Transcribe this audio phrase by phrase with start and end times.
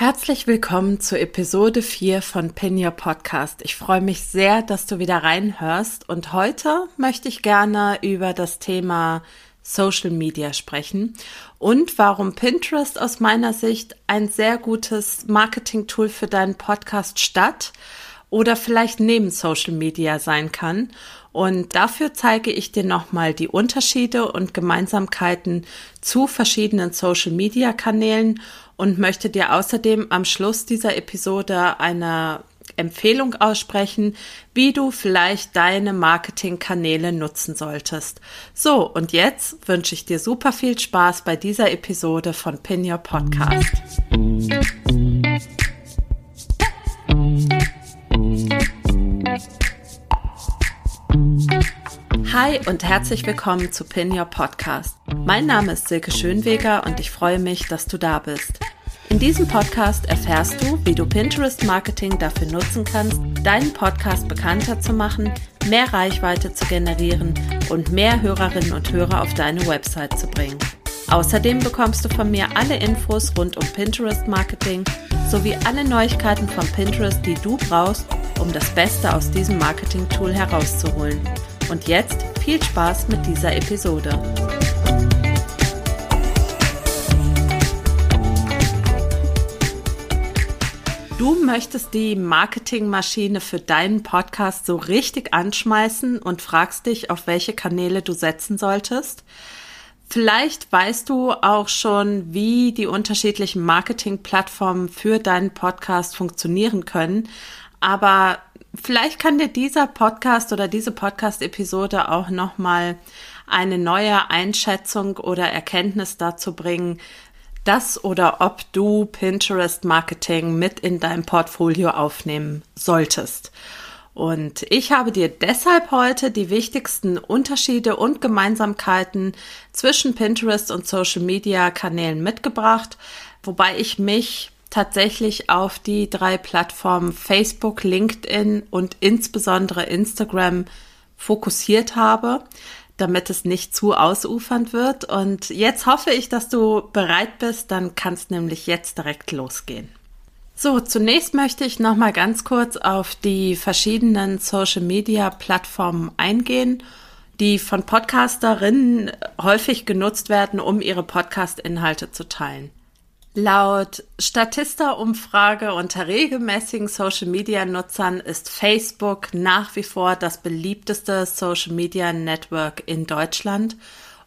[0.00, 3.62] Herzlich willkommen zu Episode 4 von Pin Your Podcast.
[3.62, 8.60] Ich freue mich sehr, dass du wieder reinhörst und heute möchte ich gerne über das
[8.60, 9.24] Thema
[9.60, 11.14] Social Media sprechen
[11.58, 17.72] und warum Pinterest aus meiner Sicht ein sehr gutes Marketing-Tool für deinen Podcast statt
[18.30, 20.90] oder vielleicht neben Social Media sein kann.
[21.38, 25.66] Und dafür zeige ich dir nochmal die Unterschiede und Gemeinsamkeiten
[26.00, 28.42] zu verschiedenen Social Media Kanälen
[28.74, 32.40] und möchte dir außerdem am Schluss dieser Episode eine
[32.76, 34.16] Empfehlung aussprechen,
[34.52, 38.20] wie du vielleicht deine Marketingkanäle nutzen solltest.
[38.52, 42.98] So, und jetzt wünsche ich dir super viel Spaß bei dieser Episode von Pin Your
[42.98, 43.74] Podcast.
[52.40, 54.96] Hi und herzlich willkommen zu Pin Your Podcast.
[55.12, 58.60] Mein Name ist Silke Schönweger und ich freue mich, dass du da bist.
[59.08, 64.80] In diesem Podcast erfährst du, wie du Pinterest Marketing dafür nutzen kannst, deinen Podcast bekannter
[64.80, 65.32] zu machen,
[65.68, 67.34] mehr Reichweite zu generieren
[67.70, 70.58] und mehr Hörerinnen und Hörer auf deine Website zu bringen.
[71.10, 74.84] Außerdem bekommst du von mir alle Infos rund um Pinterest Marketing
[75.28, 78.06] sowie alle Neuigkeiten von Pinterest, die du brauchst,
[78.38, 81.20] um das Beste aus diesem Marketing-Tool herauszuholen.
[81.70, 84.10] Und jetzt viel Spaß mit dieser Episode.
[91.18, 97.52] Du möchtest die Marketingmaschine für deinen Podcast so richtig anschmeißen und fragst dich, auf welche
[97.52, 99.24] Kanäle du setzen solltest.
[100.08, 107.28] Vielleicht weißt du auch schon, wie die unterschiedlichen Marketingplattformen für deinen Podcast funktionieren können.
[107.80, 108.38] Aber
[108.74, 112.96] vielleicht kann dir dieser Podcast oder diese Podcast-Episode auch nochmal
[113.46, 117.00] eine neue Einschätzung oder Erkenntnis dazu bringen,
[117.64, 123.52] dass oder ob du Pinterest Marketing mit in dein Portfolio aufnehmen solltest.
[124.14, 129.32] Und ich habe dir deshalb heute die wichtigsten Unterschiede und Gemeinsamkeiten
[129.70, 132.98] zwischen Pinterest und Social Media Kanälen mitgebracht,
[133.44, 140.66] wobei ich mich tatsächlich auf die drei Plattformen Facebook, LinkedIn und insbesondere Instagram
[141.16, 142.44] fokussiert habe
[142.98, 145.04] damit es nicht zu ausufernd wird.
[145.04, 149.88] Und jetzt hoffe ich, dass du bereit bist, dann kannst nämlich jetzt direkt losgehen.
[150.54, 156.82] So, zunächst möchte ich noch mal ganz kurz auf die verschiedenen Social Media Plattformen eingehen,
[157.38, 162.72] die von Podcasterinnen häufig genutzt werden, um ihre Podcast Inhalte zu teilen.
[163.40, 173.76] Laut Statista-Umfrage unter regelmäßigen Social-Media-Nutzern ist Facebook nach wie vor das beliebteste Social-Media-Network in Deutschland.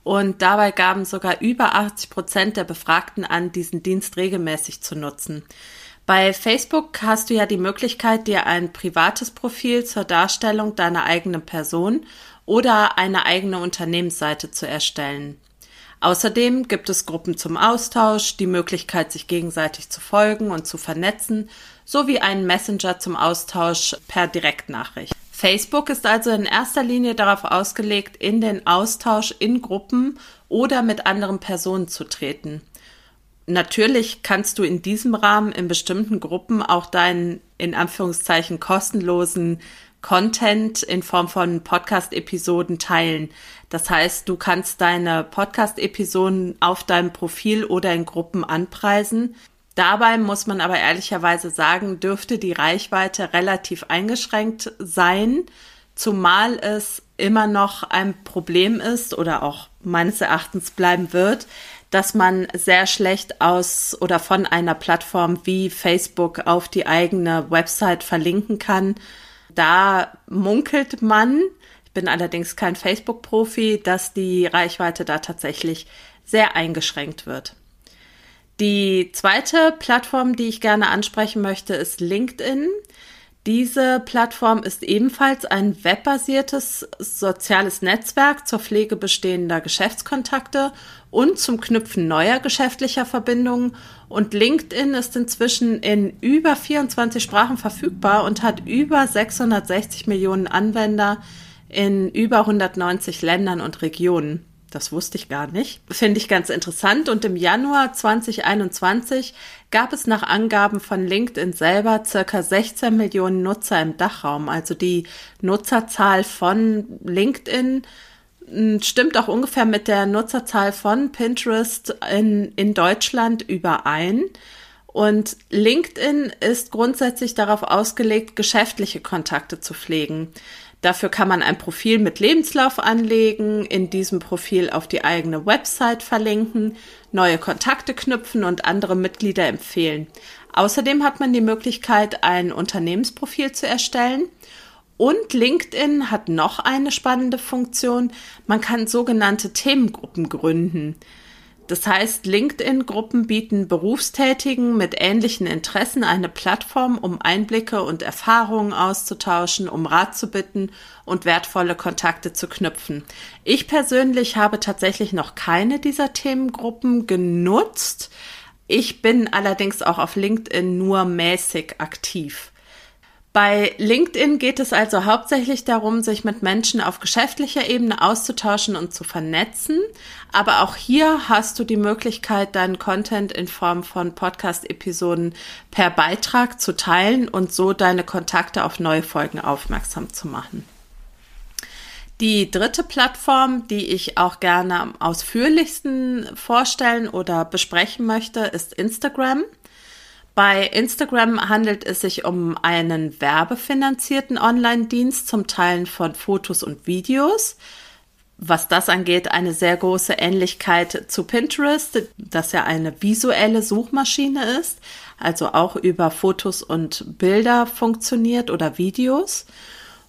[0.04, 5.44] Und dabei gaben sogar über 80 Prozent der Befragten an, diesen Dienst regelmäßig zu nutzen.
[6.06, 11.42] Bei Facebook hast du ja die Möglichkeit, dir ein privates Profil zur Darstellung deiner eigenen
[11.42, 12.06] Person
[12.46, 15.38] oder eine eigene Unternehmensseite zu erstellen.
[16.02, 21.48] Außerdem gibt es Gruppen zum Austausch, die Möglichkeit, sich gegenseitig zu folgen und zu vernetzen,
[21.86, 25.14] sowie einen Messenger zum Austausch per Direktnachricht.
[25.32, 30.18] Facebook ist also in erster Linie darauf ausgelegt, in den Austausch in Gruppen
[30.50, 32.62] oder mit anderen Personen zu treten.
[33.46, 39.60] Natürlich kannst du in diesem Rahmen in bestimmten Gruppen auch deinen in Anführungszeichen kostenlosen
[40.02, 43.30] Content in Form von Podcast-Episoden teilen.
[43.70, 49.36] Das heißt, du kannst deine Podcast-Episoden auf deinem Profil oder in Gruppen anpreisen.
[49.76, 55.44] Dabei muss man aber ehrlicherweise sagen, dürfte die Reichweite relativ eingeschränkt sein,
[55.96, 61.48] zumal es immer noch ein Problem ist oder auch meines Erachtens bleiben wird,
[61.92, 68.04] dass man sehr schlecht aus oder von einer Plattform wie Facebook auf die eigene Website
[68.04, 68.96] verlinken kann
[69.56, 71.42] da munkelt man,
[71.86, 75.88] ich bin allerdings kein Facebook-Profi, dass die Reichweite da tatsächlich
[76.24, 77.56] sehr eingeschränkt wird.
[78.60, 82.70] Die zweite Plattform, die ich gerne ansprechen möchte, ist LinkedIn.
[83.48, 90.72] Diese Plattform ist ebenfalls ein webbasiertes soziales Netzwerk zur Pflege bestehender Geschäftskontakte
[91.10, 93.76] und zum Knüpfen neuer geschäftlicher Verbindungen.
[94.12, 101.22] Und LinkedIn ist inzwischen in über 24 Sprachen verfügbar und hat über 660 Millionen Anwender
[101.70, 104.46] in über 190 Ländern und Regionen.
[104.72, 105.82] Das wusste ich gar nicht.
[105.90, 107.10] Finde ich ganz interessant.
[107.10, 109.34] Und im Januar 2021
[109.70, 114.48] gab es nach Angaben von LinkedIn selber circa 16 Millionen Nutzer im Dachraum.
[114.48, 115.08] Also die
[115.42, 117.84] Nutzerzahl von LinkedIn
[118.82, 124.24] stimmt auch ungefähr mit der Nutzerzahl von Pinterest in, in Deutschland überein.
[124.88, 130.30] Und LinkedIn ist grundsätzlich darauf ausgelegt, geschäftliche Kontakte zu pflegen.
[130.82, 136.02] Dafür kann man ein Profil mit Lebenslauf anlegen, in diesem Profil auf die eigene Website
[136.02, 136.76] verlinken,
[137.12, 140.08] neue Kontakte knüpfen und andere Mitglieder empfehlen.
[140.54, 144.28] Außerdem hat man die Möglichkeit, ein Unternehmensprofil zu erstellen.
[145.02, 148.12] Und LinkedIn hat noch eine spannende Funktion.
[148.46, 150.96] Man kann sogenannte Themengruppen gründen.
[151.66, 159.68] Das heißt, LinkedIn-Gruppen bieten Berufstätigen mit ähnlichen Interessen eine Plattform, um Einblicke und Erfahrungen auszutauschen,
[159.68, 160.70] um Rat zu bitten
[161.04, 163.04] und wertvolle Kontakte zu knüpfen.
[163.44, 168.12] Ich persönlich habe tatsächlich noch keine dieser Themengruppen genutzt.
[168.68, 172.51] Ich bin allerdings auch auf LinkedIn nur mäßig aktiv.
[173.34, 178.94] Bei LinkedIn geht es also hauptsächlich darum, sich mit Menschen auf geschäftlicher Ebene auszutauschen und
[178.94, 179.80] zu vernetzen.
[180.34, 185.34] Aber auch hier hast du die Möglichkeit, deinen Content in Form von Podcast-Episoden
[185.72, 190.66] per Beitrag zu teilen und so deine Kontakte auf neue Folgen aufmerksam zu machen.
[192.20, 199.44] Die dritte Plattform, die ich auch gerne am ausführlichsten vorstellen oder besprechen möchte, ist Instagram.
[200.34, 207.58] Bei Instagram handelt es sich um einen werbefinanzierten Online-Dienst zum Teilen von Fotos und Videos.
[208.38, 214.80] Was das angeht, eine sehr große Ähnlichkeit zu Pinterest, das ja eine visuelle Suchmaschine ist,
[215.20, 219.46] also auch über Fotos und Bilder funktioniert oder Videos.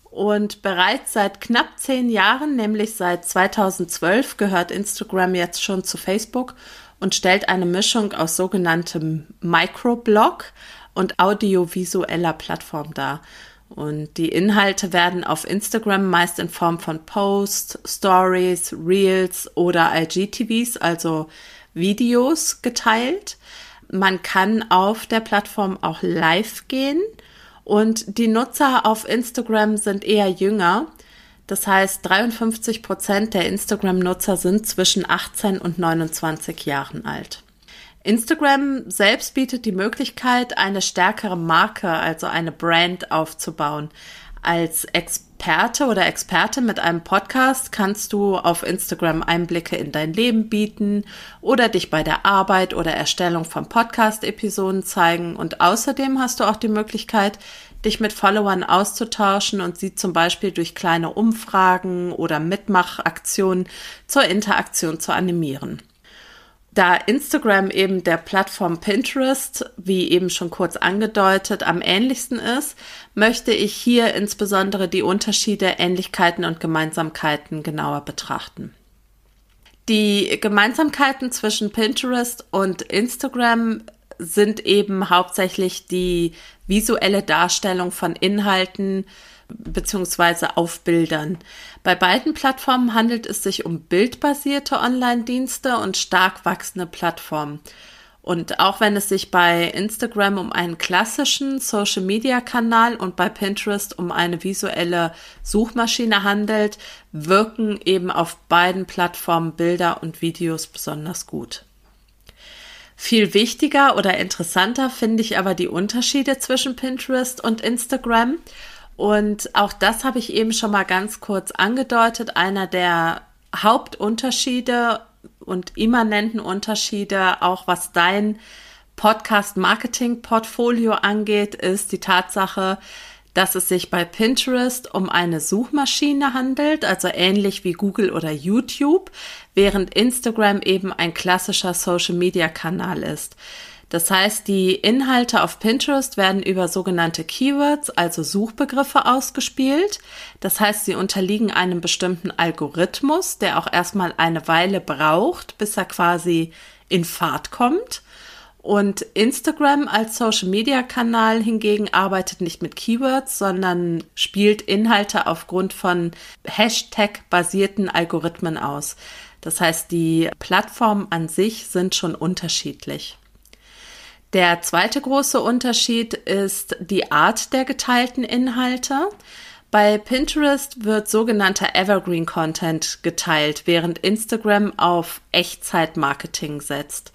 [0.04, 6.54] Und bereits seit knapp zehn Jahren, nämlich seit 2012, gehört Instagram jetzt schon zu Facebook
[7.02, 10.44] und stellt eine Mischung aus sogenanntem Microblog
[10.94, 13.22] und audiovisueller Plattform dar.
[13.69, 20.76] Und die Inhalte werden auf Instagram meist in Form von Posts, Stories, Reels oder IGTVs,
[20.76, 21.28] also
[21.75, 23.37] Videos, geteilt.
[23.90, 27.02] Man kann auf der Plattform auch live gehen
[27.64, 30.87] und die Nutzer auf Instagram sind eher jünger.
[31.46, 37.42] Das heißt, 53 Prozent der Instagram-Nutzer sind zwischen 18 und 29 Jahren alt.
[38.04, 43.90] Instagram selbst bietet die Möglichkeit, eine stärkere Marke, also eine Brand aufzubauen.
[44.44, 50.48] Als Experte oder Experte mit einem Podcast kannst du auf Instagram Einblicke in dein Leben
[50.48, 51.04] bieten
[51.40, 55.36] oder dich bei der Arbeit oder Erstellung von Podcast-Episoden zeigen.
[55.36, 57.38] Und außerdem hast du auch die Möglichkeit,
[57.84, 63.69] dich mit Followern auszutauschen und sie zum Beispiel durch kleine Umfragen oder Mitmachaktionen
[64.06, 65.82] zur Interaktion zu animieren.
[66.75, 72.79] Da Instagram eben der Plattform Pinterest, wie eben schon kurz angedeutet, am ähnlichsten ist,
[73.14, 78.73] möchte ich hier insbesondere die Unterschiede, Ähnlichkeiten und Gemeinsamkeiten genauer betrachten.
[79.90, 83.82] Die Gemeinsamkeiten zwischen Pinterest und Instagram
[84.24, 86.32] sind eben hauptsächlich die
[86.66, 89.04] visuelle Darstellung von Inhalten
[89.48, 91.38] beziehungsweise auf Bildern.
[91.82, 97.60] Bei beiden Plattformen handelt es sich um bildbasierte Online-Dienste und stark wachsende Plattformen.
[98.22, 104.12] Und auch wenn es sich bei Instagram um einen klassischen Social-Media-Kanal und bei Pinterest um
[104.12, 106.78] eine visuelle Suchmaschine handelt,
[107.10, 111.64] wirken eben auf beiden Plattformen Bilder und Videos besonders gut.
[113.04, 118.38] Viel wichtiger oder interessanter finde ich aber die Unterschiede zwischen Pinterest und Instagram.
[118.97, 122.37] Und auch das habe ich eben schon mal ganz kurz angedeutet.
[122.37, 123.23] Einer der
[123.56, 125.00] Hauptunterschiede
[125.40, 128.38] und immanenten Unterschiede, auch was dein
[128.94, 132.78] Podcast-Marketing-Portfolio angeht, ist die Tatsache,
[133.34, 139.10] dass es sich bei Pinterest um eine Suchmaschine handelt, also ähnlich wie Google oder YouTube,
[139.54, 143.36] während Instagram eben ein klassischer Social-Media-Kanal ist.
[143.92, 149.98] Das heißt, die Inhalte auf Pinterest werden über sogenannte Keywords, also Suchbegriffe ausgespielt.
[150.40, 155.84] Das heißt, sie unterliegen einem bestimmten Algorithmus, der auch erstmal eine Weile braucht, bis er
[155.84, 156.52] quasi
[156.88, 158.00] in Fahrt kommt.
[158.62, 166.12] Und Instagram als Social-Media-Kanal hingegen arbeitet nicht mit Keywords, sondern spielt Inhalte aufgrund von
[166.47, 168.95] Hashtag-basierten Algorithmen aus.
[169.40, 173.19] Das heißt, die Plattformen an sich sind schon unterschiedlich.
[174.33, 179.09] Der zweite große Unterschied ist die Art der geteilten Inhalte.
[179.73, 187.12] Bei Pinterest wird sogenannter Evergreen Content geteilt, während Instagram auf Echtzeit-Marketing setzt.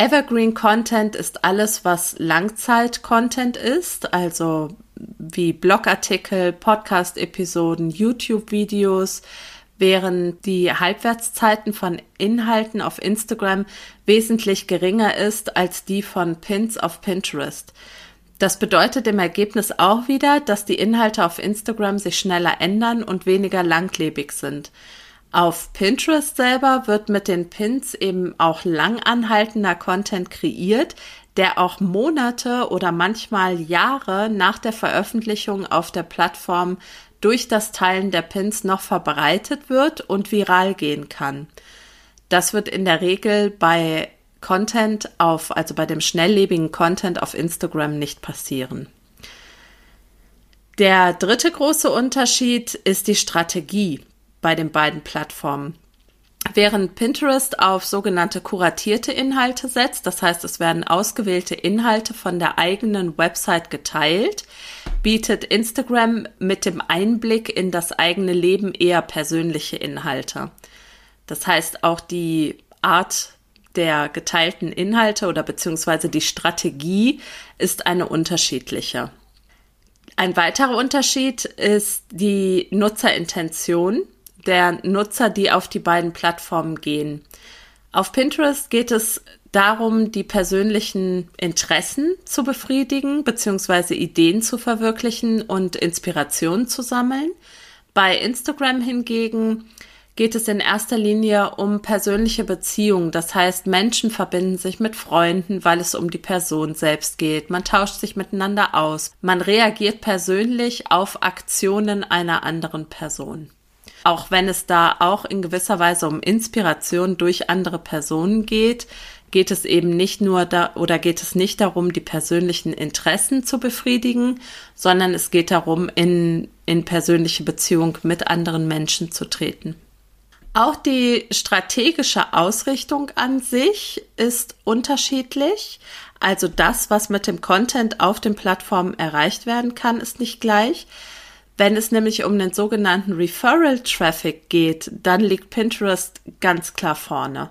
[0.00, 9.20] Evergreen Content ist alles, was Langzeit-Content ist, also wie Blogartikel, Podcast-Episoden, YouTube-Videos,
[9.76, 13.66] während die Halbwertszeiten von Inhalten auf Instagram
[14.06, 17.74] wesentlich geringer ist als die von Pins auf Pinterest.
[18.38, 23.26] Das bedeutet im Ergebnis auch wieder, dass die Inhalte auf Instagram sich schneller ändern und
[23.26, 24.70] weniger langlebig sind.
[25.32, 30.96] Auf Pinterest selber wird mit den Pins eben auch langanhaltender Content kreiert,
[31.36, 36.78] der auch Monate oder manchmal Jahre nach der Veröffentlichung auf der Plattform
[37.20, 41.46] durch das Teilen der Pins noch verbreitet wird und viral gehen kann.
[42.28, 44.08] Das wird in der Regel bei
[44.40, 48.88] Content auf, also bei dem schnelllebigen Content auf Instagram nicht passieren.
[50.78, 54.00] Der dritte große Unterschied ist die Strategie
[54.40, 55.76] bei den beiden Plattformen.
[56.54, 62.58] Während Pinterest auf sogenannte kuratierte Inhalte setzt, das heißt, es werden ausgewählte Inhalte von der
[62.58, 64.44] eigenen Website geteilt,
[65.02, 70.50] bietet Instagram mit dem Einblick in das eigene Leben eher persönliche Inhalte.
[71.26, 73.34] Das heißt, auch die Art
[73.76, 77.20] der geteilten Inhalte oder beziehungsweise die Strategie
[77.58, 79.10] ist eine unterschiedliche.
[80.16, 84.02] Ein weiterer Unterschied ist die Nutzerintention
[84.46, 87.22] der Nutzer, die auf die beiden Plattformen gehen.
[87.92, 95.74] Auf Pinterest geht es darum, die persönlichen Interessen zu befriedigen, beziehungsweise Ideen zu verwirklichen und
[95.76, 97.30] Inspirationen zu sammeln.
[97.92, 99.64] Bei Instagram hingegen
[100.14, 103.10] geht es in erster Linie um persönliche Beziehungen.
[103.10, 107.50] Das heißt, Menschen verbinden sich mit Freunden, weil es um die Person selbst geht.
[107.50, 109.12] Man tauscht sich miteinander aus.
[109.20, 113.50] Man reagiert persönlich auf Aktionen einer anderen Person.
[114.04, 118.86] Auch wenn es da auch in gewisser Weise um Inspiration durch andere Personen geht,
[119.30, 123.60] geht es eben nicht nur da oder geht es nicht darum, die persönlichen Interessen zu
[123.60, 124.40] befriedigen,
[124.74, 129.76] sondern es geht darum, in, in persönliche Beziehung mit anderen Menschen zu treten.
[130.52, 135.78] Auch die strategische Ausrichtung an sich ist unterschiedlich.
[136.18, 140.88] Also das, was mit dem Content auf den Plattformen erreicht werden kann, ist nicht gleich.
[141.60, 147.50] Wenn es nämlich um den sogenannten Referral Traffic geht, dann liegt Pinterest ganz klar vorne.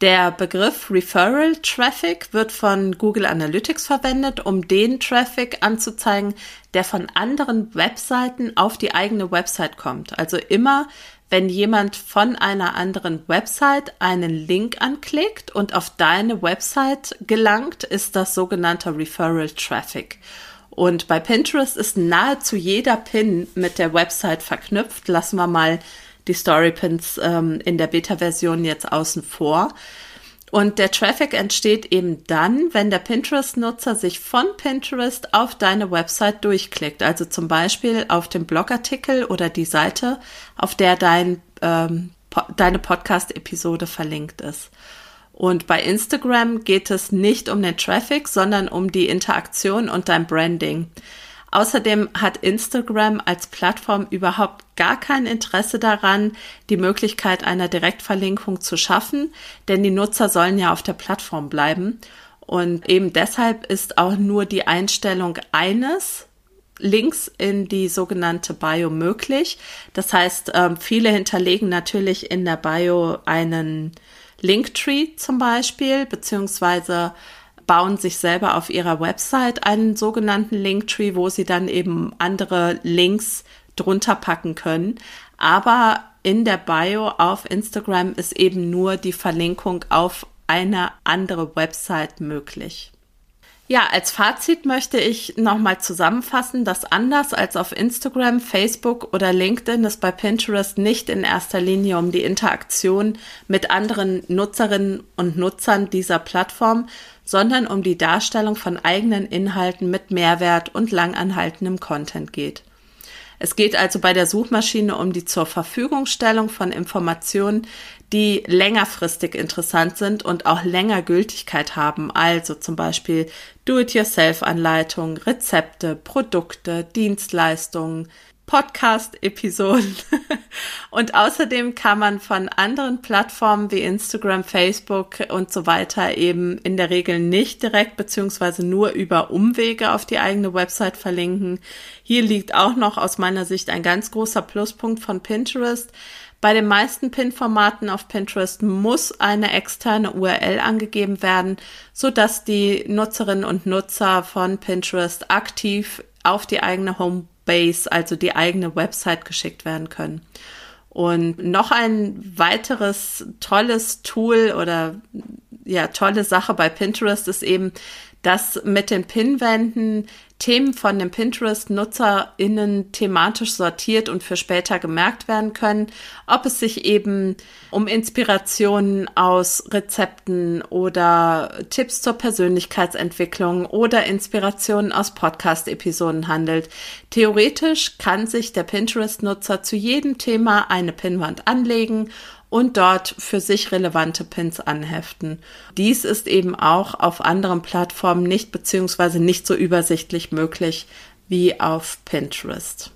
[0.00, 6.34] Der Begriff Referral Traffic wird von Google Analytics verwendet, um den Traffic anzuzeigen,
[6.74, 10.16] der von anderen Webseiten auf die eigene Website kommt.
[10.20, 10.86] Also immer,
[11.28, 18.14] wenn jemand von einer anderen Website einen Link anklickt und auf deine Website gelangt, ist
[18.14, 20.20] das sogenannter Referral Traffic.
[20.74, 25.06] Und bei Pinterest ist nahezu jeder Pin mit der Website verknüpft.
[25.06, 25.78] Lassen wir mal
[26.28, 29.74] die Storypins ähm, in der Beta-Version jetzt außen vor.
[30.50, 36.42] Und der Traffic entsteht eben dann, wenn der Pinterest-Nutzer sich von Pinterest auf deine Website
[36.42, 37.02] durchklickt.
[37.02, 40.20] Also zum Beispiel auf den Blogartikel oder die Seite,
[40.56, 44.70] auf der dein, ähm, po deine Podcast-Episode verlinkt ist.
[45.42, 50.24] Und bei Instagram geht es nicht um den Traffic, sondern um die Interaktion und dein
[50.24, 50.86] Branding.
[51.50, 56.36] Außerdem hat Instagram als Plattform überhaupt gar kein Interesse daran,
[56.70, 59.34] die Möglichkeit einer Direktverlinkung zu schaffen,
[59.66, 61.98] denn die Nutzer sollen ja auf der Plattform bleiben.
[62.38, 66.28] Und eben deshalb ist auch nur die Einstellung eines
[66.78, 69.58] Links in die sogenannte Bio möglich.
[69.92, 73.90] Das heißt, ähm, viele hinterlegen natürlich in der Bio einen
[74.42, 77.14] Linktree zum Beispiel, beziehungsweise
[77.66, 83.44] bauen sich selber auf ihrer Website einen sogenannten Linktree, wo sie dann eben andere Links
[83.76, 84.96] drunter packen können.
[85.38, 92.20] Aber in der Bio auf Instagram ist eben nur die Verlinkung auf eine andere Website
[92.20, 92.92] möglich.
[93.72, 99.82] Ja, als Fazit möchte ich nochmal zusammenfassen, dass anders als auf Instagram, Facebook oder LinkedIn
[99.86, 103.16] es bei Pinterest nicht in erster Linie um die Interaktion
[103.48, 106.86] mit anderen Nutzerinnen und Nutzern dieser Plattform,
[107.24, 112.64] sondern um die Darstellung von eigenen Inhalten mit Mehrwert und langanhaltendem Content geht.
[113.42, 117.66] Es geht also bei der Suchmaschine um die zur Verfügungstellung von Informationen,
[118.12, 122.12] die längerfristig interessant sind und auch länger Gültigkeit haben.
[122.12, 123.26] Also zum Beispiel
[123.64, 128.08] Do-it-yourself-Anleitungen, Rezepte, Produkte, Dienstleistungen,
[128.52, 129.96] Podcast-Episoden.
[130.90, 136.76] und außerdem kann man von anderen Plattformen wie Instagram, Facebook und so weiter eben in
[136.76, 141.60] der Regel nicht direkt beziehungsweise nur über Umwege auf die eigene Website verlinken.
[142.02, 145.90] Hier liegt auch noch aus meiner Sicht ein ganz großer Pluspunkt von Pinterest.
[146.42, 151.56] Bei den meisten Pin-Formaten auf Pinterest muss eine externe URL angegeben werden,
[151.94, 158.16] so dass die Nutzerinnen und Nutzer von Pinterest aktiv auf die eigene Home Base, also
[158.16, 160.22] die eigene Website geschickt werden können.
[160.88, 165.00] Und noch ein weiteres tolles Tool oder
[165.64, 167.72] ja, tolle Sache bei Pinterest ist eben,
[168.20, 170.06] dass mit den Pinwänden
[170.42, 175.86] Themen von den Pinterest-NutzerInnen thematisch sortiert und für später gemerkt werden können,
[176.26, 177.36] ob es sich eben
[177.70, 186.68] um Inspirationen aus Rezepten oder Tipps zur Persönlichkeitsentwicklung oder Inspirationen aus Podcast-Episoden handelt.
[187.10, 192.10] Theoretisch kann sich der Pinterest-Nutzer zu jedem Thema eine Pinwand anlegen
[192.52, 195.38] und dort für sich relevante Pins anheften.
[195.78, 200.86] Dies ist eben auch auf anderen Plattformen nicht beziehungsweise nicht so übersichtlich möglich
[201.28, 202.90] wie auf Pinterest.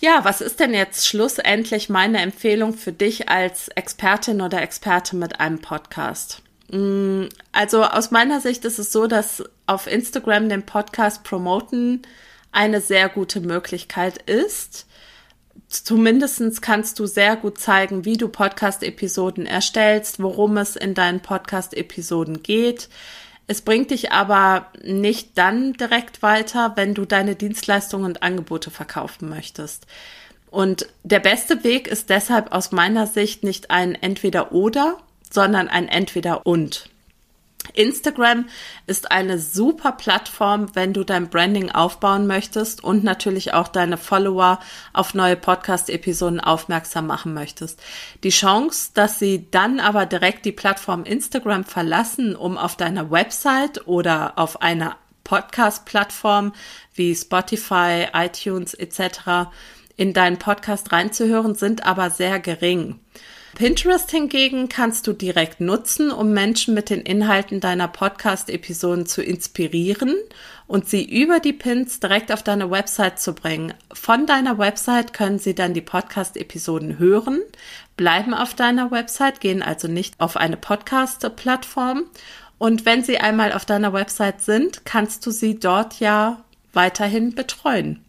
[0.00, 5.40] Ja, was ist denn jetzt schlussendlich meine Empfehlung für dich als Expertin oder Experte mit
[5.40, 6.42] einem Podcast?
[6.70, 12.02] Mm, also aus meiner Sicht ist es so, dass auf Instagram den Podcast promoten
[12.52, 14.86] eine sehr gute Möglichkeit ist
[15.68, 22.42] zumindestens kannst du sehr gut zeigen, wie du Podcast-Episoden erstellst, worum es in deinen Podcast-Episoden
[22.42, 22.88] geht.
[23.46, 29.28] Es bringt dich aber nicht dann direkt weiter, wenn du deine Dienstleistungen und Angebote verkaufen
[29.28, 29.86] möchtest.
[30.50, 34.98] Und der beste Weg ist deshalb aus meiner Sicht nicht ein Entweder-Oder,
[35.30, 36.90] sondern ein Entweder-Und.
[37.74, 38.48] Instagram
[38.86, 44.60] ist eine super Plattform, wenn du dein Branding aufbauen möchtest und natürlich auch deine Follower
[44.92, 47.80] auf neue Podcast-Episoden aufmerksam machen möchtest.
[48.24, 53.86] Die Chance, dass sie dann aber direkt die Plattform Instagram verlassen, um auf deiner Website
[53.86, 56.52] oder auf einer Podcast-Plattform
[56.94, 59.50] wie Spotify, iTunes etc.
[59.96, 63.00] in deinen Podcast reinzuhören, sind aber sehr gering.
[63.54, 70.14] Pinterest hingegen kannst du direkt nutzen, um Menschen mit den Inhalten deiner Podcast-Episoden zu inspirieren
[70.66, 73.74] und sie über die Pins direkt auf deine Website zu bringen.
[73.92, 77.40] Von deiner Website können sie dann die Podcast-Episoden hören,
[77.96, 82.04] bleiben auf deiner Website, gehen also nicht auf eine Podcast-Plattform.
[82.58, 88.04] Und wenn sie einmal auf deiner Website sind, kannst du sie dort ja weiterhin betreuen.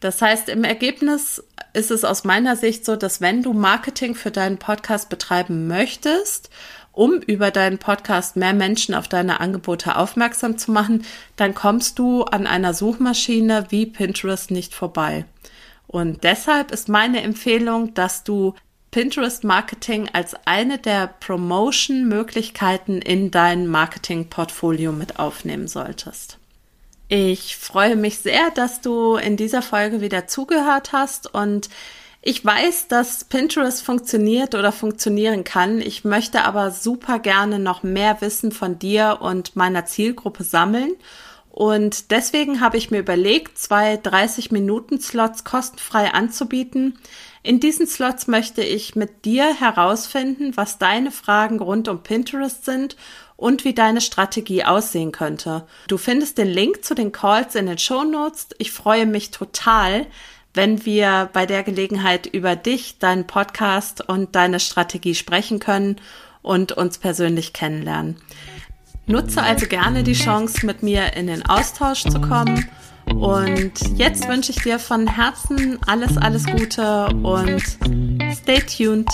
[0.00, 1.42] Das heißt, im Ergebnis
[1.76, 6.48] ist es aus meiner Sicht so, dass wenn du Marketing für deinen Podcast betreiben möchtest,
[6.92, 11.04] um über deinen Podcast mehr Menschen auf deine Angebote aufmerksam zu machen,
[11.36, 15.26] dann kommst du an einer Suchmaschine wie Pinterest nicht vorbei.
[15.86, 18.54] Und deshalb ist meine Empfehlung, dass du
[18.90, 26.38] Pinterest Marketing als eine der Promotion-Möglichkeiten in dein Marketing-Portfolio mit aufnehmen solltest.
[27.08, 31.68] Ich freue mich sehr, dass du in dieser Folge wieder zugehört hast und
[32.20, 35.80] ich weiß, dass Pinterest funktioniert oder funktionieren kann.
[35.80, 40.90] Ich möchte aber super gerne noch mehr Wissen von dir und meiner Zielgruppe sammeln.
[41.56, 46.98] Und deswegen habe ich mir überlegt, zwei 30-Minuten-Slots kostenfrei anzubieten.
[47.42, 52.98] In diesen Slots möchte ich mit dir herausfinden, was deine Fragen rund um Pinterest sind
[53.36, 55.66] und wie deine Strategie aussehen könnte.
[55.88, 58.48] Du findest den Link zu den Calls in den Show Notes.
[58.58, 60.06] Ich freue mich total,
[60.52, 65.96] wenn wir bei der Gelegenheit über dich, deinen Podcast und deine Strategie sprechen können
[66.42, 68.20] und uns persönlich kennenlernen.
[69.06, 72.68] Nutze also gerne die Chance, mit mir in den Austausch zu kommen.
[73.14, 77.62] Und jetzt wünsche ich dir von Herzen alles, alles Gute und
[78.34, 79.08] stay tuned.